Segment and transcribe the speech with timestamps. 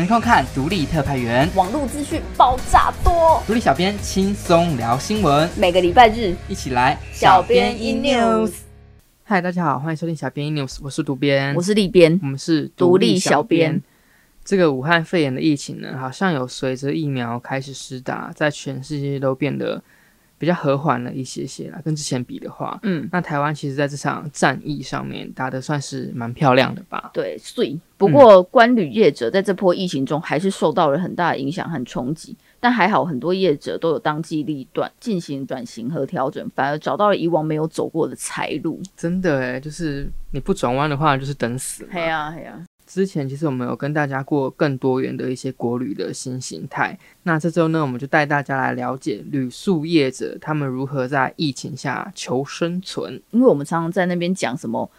[0.00, 8.50] 能够看独立特派员，网络资讯爆炸多，独立小编轻松聊新闻，每个礼拜日一起来小编 in news。
[9.24, 13.78] 嗨，大家好，欢迎收听小编 in news，我是独编，我是立编，我们是独立小编。
[14.42, 19.82] 这个武汉肺炎的疫情呢，好像有随着疫苗开始施打，在全世界都变得
[20.40, 27.10] 比较和缓了一些些啦，跟之前比的话，嗯，那台湾其实在这场战役上面打的算是蛮漂亮的吧？
[27.12, 38.80] 对，所以不过观旅业者在这波疫情中还是受到了很大的影响和冲击，但还好很多业者都有当机立断进行转型和调整，反而找到了以往没有走过的财路。
[38.96, 41.86] 真的诶，就是你不转弯的话，就是等死。
[41.92, 42.64] 嘿呀嘿呀。
[42.90, 53.22] 之前其实我们有跟大家过更多元的一些国旅的新形态，那这周呢，我们就带大家来了解旅宿业者他们如何在疫情下求生存。
[53.30, 54.90] 因为我们常常在那边讲什么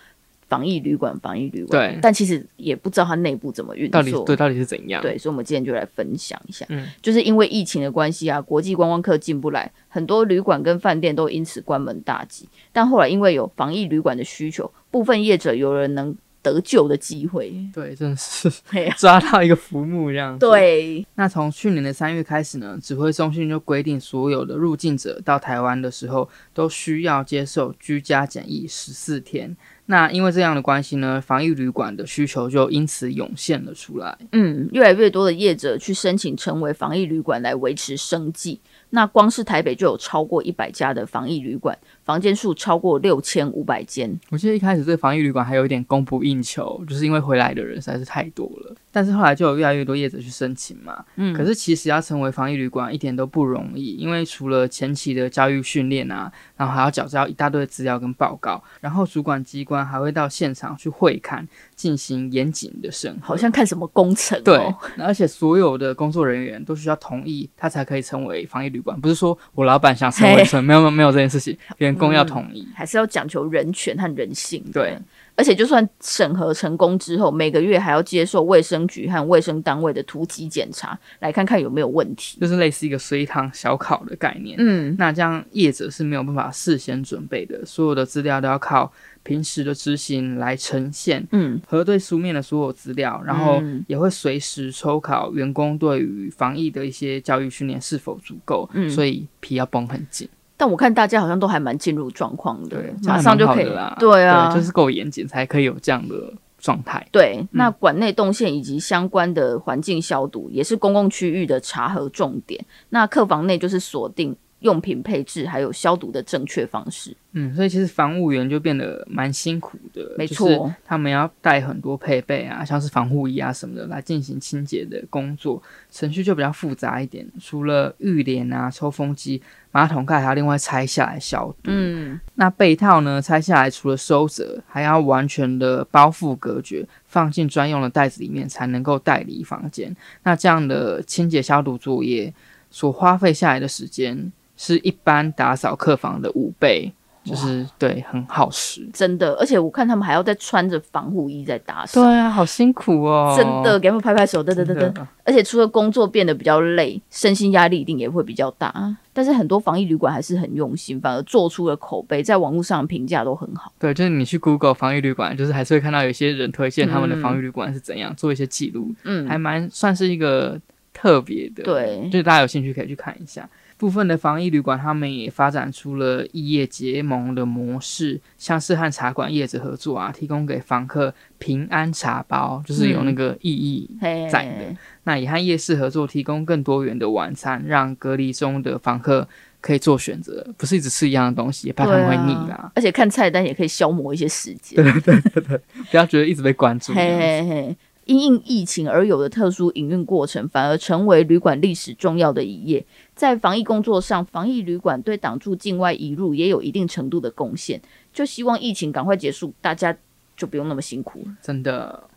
[0.48, 5.02] 防疫旅馆、防疫旅馆，对，但其实也不知道它内部怎么运作，到底对到底是怎样？
[5.02, 6.66] 对，所以我们今天就来分享一下。
[6.70, 12.48] 嗯，就是因为疫情的关系啊，国际观光客进不来，很多旅馆跟饭店都因此关门大吉。
[12.72, 16.16] 但后来因为有防疫旅馆的需求，部分业者有人能。
[16.42, 18.50] 得救的机会，对，真的是
[18.98, 20.38] 抓到一个浮木这样。
[20.40, 29.56] 对，那从去年的三月开始呢，指挥中心就规定，所有的入境者到台湾的时候，都需要接受居家检疫十四天。
[29.88, 34.18] 那因为这样的关系呢，防疫旅馆的需求就因此涌现了出来。
[34.32, 38.62] 嗯，越来越多的业者去申请成为防疫旅馆来维持生计。
[38.92, 44.20] 那光是台北就有超过一百家的防疫旅馆，房间数超过六千五百间。
[44.30, 48.76] 我记得一开始对防疫旅馆还有一点供不应求，就是因为回来的人实在是太多了。
[48.92, 51.04] 但是后来就有越来越多业者去申请嘛。
[51.16, 64.44] 嗯，可是其实要成为防疫旅馆一点都不容易，因为除了前期的教育训练啊，然后还要缴交一大堆资料跟报告，然后主管机关还会到现场去会勘，进行严谨的审核，好像看什么工程哦。
[64.44, 69.00] 对，而且所有的工作人员都需要同意，他才可以成为防疫旅馆。
[69.00, 74.64] 不是说我老板想成为成，没有没有没有这件事情，员工要同意，嗯，还是要讲求人权和人性。
[74.74, 74.98] 对。
[75.36, 84.56] 而且，就算审核成功之后，每个月还要接受卫生局和卫生单位的突击检查，来看看有没有问题，就是类似一个随堂小考的概念。
[84.60, 88.92] 嗯，那这样业者是没有办法事先准备的，所有的资料都要靠
[89.24, 91.26] 平时的执行来呈现。
[91.32, 98.70] 嗯，核对书面的所有资料，然后也会随时抽考员工对于防疫的一些教育训练是否足够。
[98.74, 100.30] 嗯，所以皮要绷很紧。
[100.62, 103.98] 但我看大家好像都还蛮进入状况的，马上就可以了。
[104.00, 107.04] 对啊，对，就是够严谨才可以有这样的状态。
[107.12, 112.64] 对，嗯、那馆内动线以及相关的环境消毒也是公共区域的查核重点。
[112.90, 117.16] 那客房内就是锁定用品配置还有消毒的正确方式。
[117.34, 127.26] 嗯，所以其实防务员就变得蛮辛苦的，没错，他们要带很多配备啊，像是防护衣啊什么的来进行清洁的工作，程序就比较复杂一点。
[127.40, 129.42] 除了浴帘啊、抽风机、
[129.72, 131.72] 马桶盖还要另外拆下来消毒。
[131.72, 139.96] 嗯，那被套呢，拆下来除了收折，还要完全的包覆隔绝，放进专用的袋子里面才能够带离房间。
[140.24, 142.34] 那这样的清洁消毒作业
[142.70, 146.94] 所花费下来的时间，是一般打扫客房的五倍。
[147.24, 155.06] 就是对，很耗时，真的，而且我看他们还要再穿着防护衣在打扫，对啊，好辛苦哦，真的，给他们拍拍手，噔噔噔噔。
[155.24, 158.74] 而且除了工作变得比较累，身心压力一定也会比较大。
[159.14, 163.72] 但是很多防疫旅馆还是很用心，反而做出了口碑，在网络上评价都很好。
[163.78, 170.60] 对，就是你去 Google 防疫旅馆，就是还是会看到有些人推荐他们的防疫旅馆是怎样、嗯、做一些记录，嗯，还蛮算是一个
[170.92, 173.48] 特别的，对，就是大家有兴趣可以去看一下。
[173.82, 183.90] 部分的防疫旅馆，他们也发展出了异业结盟的模式，像是和茶馆业者合作啊，提供给房客平安茶包，就是有那个意义
[184.30, 184.66] 在的。
[184.70, 189.28] 嗯、那也和夜市合作，提供更多元的晚餐，让隔离中的房客
[189.60, 192.72] 可以做选择，不是一直吃一样的东西，也怕他们会腻啦、啊。
[192.76, 194.76] 而且看菜单也可以消磨一些时间。
[194.76, 195.60] 对对对对，
[195.90, 196.94] 不要觉得一直被关注。
[196.94, 197.78] 嘿嘿嘿。
[198.12, 202.86] 因应疫情而有的特殊营运过程，反而成为旅馆历史重要的一页。
[203.16, 207.82] 在防疫工作上，防疫旅馆对挡住境外移入也有一定程度的贡献。
[208.12, 209.98] 就希望疫情赶快结束，大家
[210.36, 211.38] 就不用那么辛苦了。
[211.42, 212.10] 真的。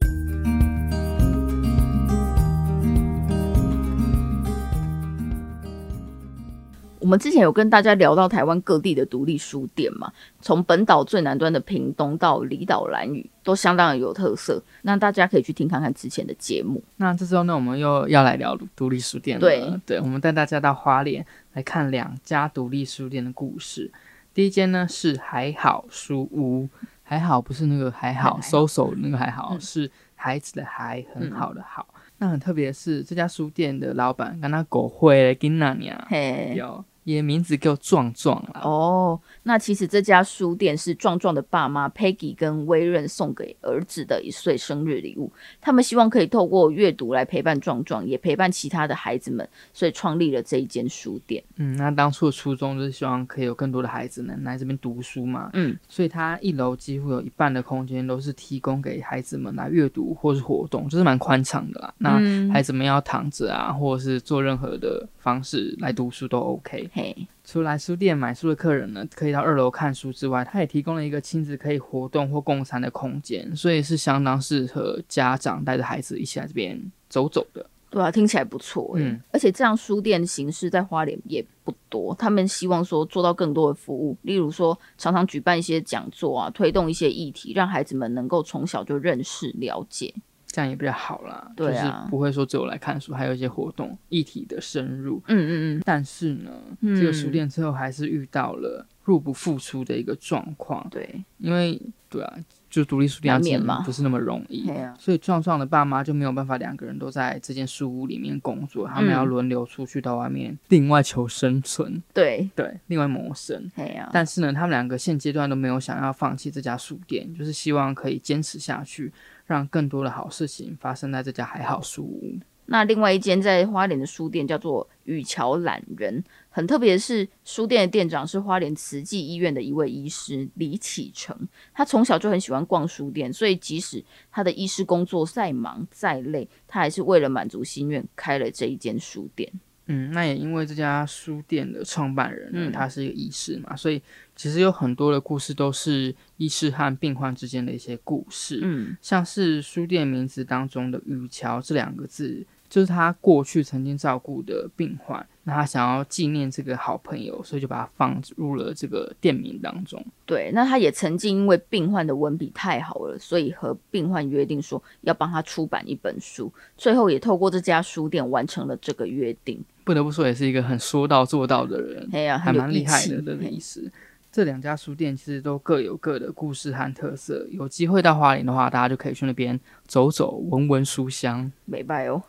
[7.05, 10.11] 我们之前有跟大家聊到台湾各地的独立书店嘛，
[10.41, 14.63] 从本岛最南端的屏东到离岛兰屿，都相当的有特色。
[14.81, 16.83] 那大家可以去听看看之前的节目。
[16.97, 19.41] 那这周呢，我们又要来聊独立书店了。
[19.43, 21.23] 对，对，我们带大家到花莲
[21.53, 23.93] 来看两家独立书店的故事。
[24.33, 26.67] 第一间呢是还好书屋，
[27.03, 31.87] 还好不是那个还好，搜搜那个还好，嗯、是孩子的孩，很好的好。
[31.91, 36.83] 嗯那很特别的是，这家书店的老板跟他狗会的跟那样，嘿，有。
[37.05, 39.21] 也名字叫壮壮啦哦。
[39.43, 45.31] 那其实这家书店是壮壮的爸妈 Peggy 跟威任送给儿子的一岁生日礼物。
[45.61, 51.43] 他们希望可以透过阅读来陪伴壮壮，也陪伴其他的孩子们，所以创立了这一间书店。
[51.57, 55.51] 嗯，那当初的初衷就是希望可以有更多的孩子能来这边读书嘛。
[55.53, 61.95] 嗯，所以他一楼几乎有一半的空间都是提供给孩子们来阅读或是活动，就是蛮宽敞的啦。
[61.99, 62.19] 那
[62.51, 66.89] 孩子们要躺着啊，或者是做任何的方式来读书都 OK。
[66.97, 77.69] 嘿，除来书店买书的客人呢，可以到二楼看书之外，他也提供了一个亲子可以活动或共餐的空间，所以是相当适合家长带着孩子一起来这边走走的。
[77.91, 78.93] 对啊，听起来不错。
[78.95, 90.15] 嗯，而且这样书店形式在花莲也不多，他们希望说做到更多的服务，例如说常常举办一些讲座啊，推动一些议题，让孩子们能够从小就认识了解。
[90.55, 95.21] 这样也比较好啦，对啊，就是不会说只有来看书，还有一些活动议题的深入。
[95.27, 95.83] 嗯嗯嗯。
[95.85, 100.87] 但是呢，嗯、这个书店最后还是遇到了入不敷出的一个状况。
[100.93, 102.39] 对，因为对啊，
[102.71, 112.01] 就独立书店要经营不是那么容易，啊、所以壮壮的爸妈就没有办法两个人都在这间书屋里面工作，他们要轮流出去到外面另外求生存。
[112.13, 113.69] 对对，另外谋生。
[113.77, 119.13] 啊、但是呢，他们两个现阶段都没有想要放弃这家书店，就是希望可以坚持下去。
[119.47, 122.39] 让更多的好事情发生在这家还好书屋。
[122.67, 131.37] 那另外一间在花莲的书店叫做雨桥懒人，很特别的是，书店的店长是花莲慈济医院的一位医师李启成。
[131.75, 134.03] 他从小就很喜欢逛书店，所以即使
[134.33, 139.53] 他的医师工作再忙再累，他还是为了满足心愿开了这一间书店。
[139.87, 144.01] 嗯，那也因为这家书店的创办人，嗯，他是一个医师嘛，所以
[144.35, 148.61] 其实有很多的故事都是医师和病患之间的一些故事。
[148.63, 152.47] 嗯，像是书店名字当中的“雨桥”这两个字。
[152.67, 160.05] 就是他过去曾经照顾的病患，那他想要纪念这个好朋友，所以就把它放入了这个店名当中。
[160.27, 169.65] 对，那他也曾经因为病患的文笔太好了，所以和病患约定说要帮他出版一本书，最后也透过这家书店完成了这个约定。
[169.85, 172.09] 不得不说，也是一个很说到做到的人，
[172.41, 173.93] 还蛮厉害的的意思。
[174.33, 182.23] 这两家书店其实都各有各的故事和特色，有机会到花莲的话，大家就可以去那边走走，闻闻书香，美拜哦。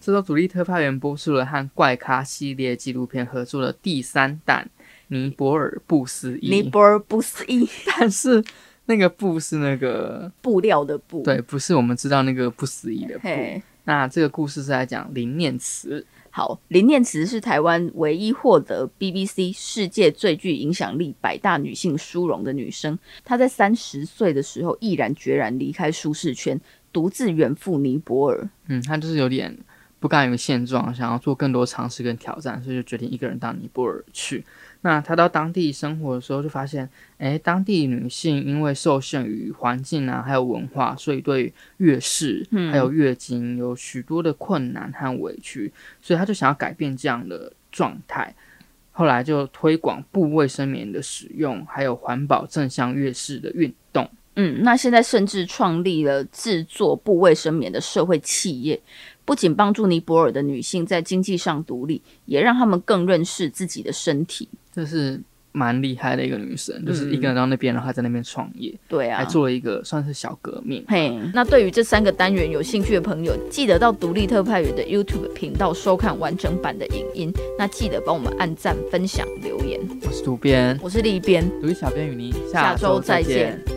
[0.00, 4.68] 这周独立特派员播出了和怪咖系列纪录片合作的第三弹
[5.08, 6.48] 《尼泊尔不思议》。
[6.50, 7.68] 尼泊尔不思议，
[7.98, 8.44] 但是
[8.86, 13.28] 那个“布”是那个布料的“布”，对，不是我们知道那个不思议的“布”。
[13.84, 16.04] 那这个故事是在讲林念慈。
[16.30, 22.98] 好，林念慈是台湾唯一获得 BBC 世界最具影响力百大女性殊荣的女生。
[23.24, 26.60] 她在三十岁的时候毅然决然离开舒适圈，
[26.92, 28.48] 独自远赴尼泊尔。
[28.68, 29.56] 嗯，她就是有点。
[29.98, 34.44] 不甘于现状，想要做更多尝试跟挑战，所以就决定一个人到尼泊尔去。
[34.86, 36.88] 那他到当地生活的时候，就发现，
[37.18, 48.32] 诶，当地女性因为受限于环境啊，还有文化，所以对月事还有月经有许多的困难和委屈，所以他就想要改变这样的状态。
[48.92, 54.08] 后来就推广布卫生棉的使用，还有环保正向月事的运动。
[54.36, 58.80] 嗯，那现在甚至创立了制作布卫生棉的社会企业。
[59.24, 64.48] 不仅帮助尼泊尔的女性在经济上独立，也让她们更认识自己的身体。
[64.76, 65.18] 这是
[65.52, 68.74] 蛮厉害的一个女生，嗯、就是一个人到那边，然后还在那边创业。
[68.86, 70.84] 对啊，还做了一个算是小革命。
[70.86, 77.32] 嘿，那对于这三个单元有兴趣的朋友，记得到独立特派员的 YouTube 频道收看完整版的影音。
[77.58, 79.80] 那记得帮我们按赞、分享、留言。
[80.02, 83.75] 我是主编，我是立编，独立小编与您下周再见。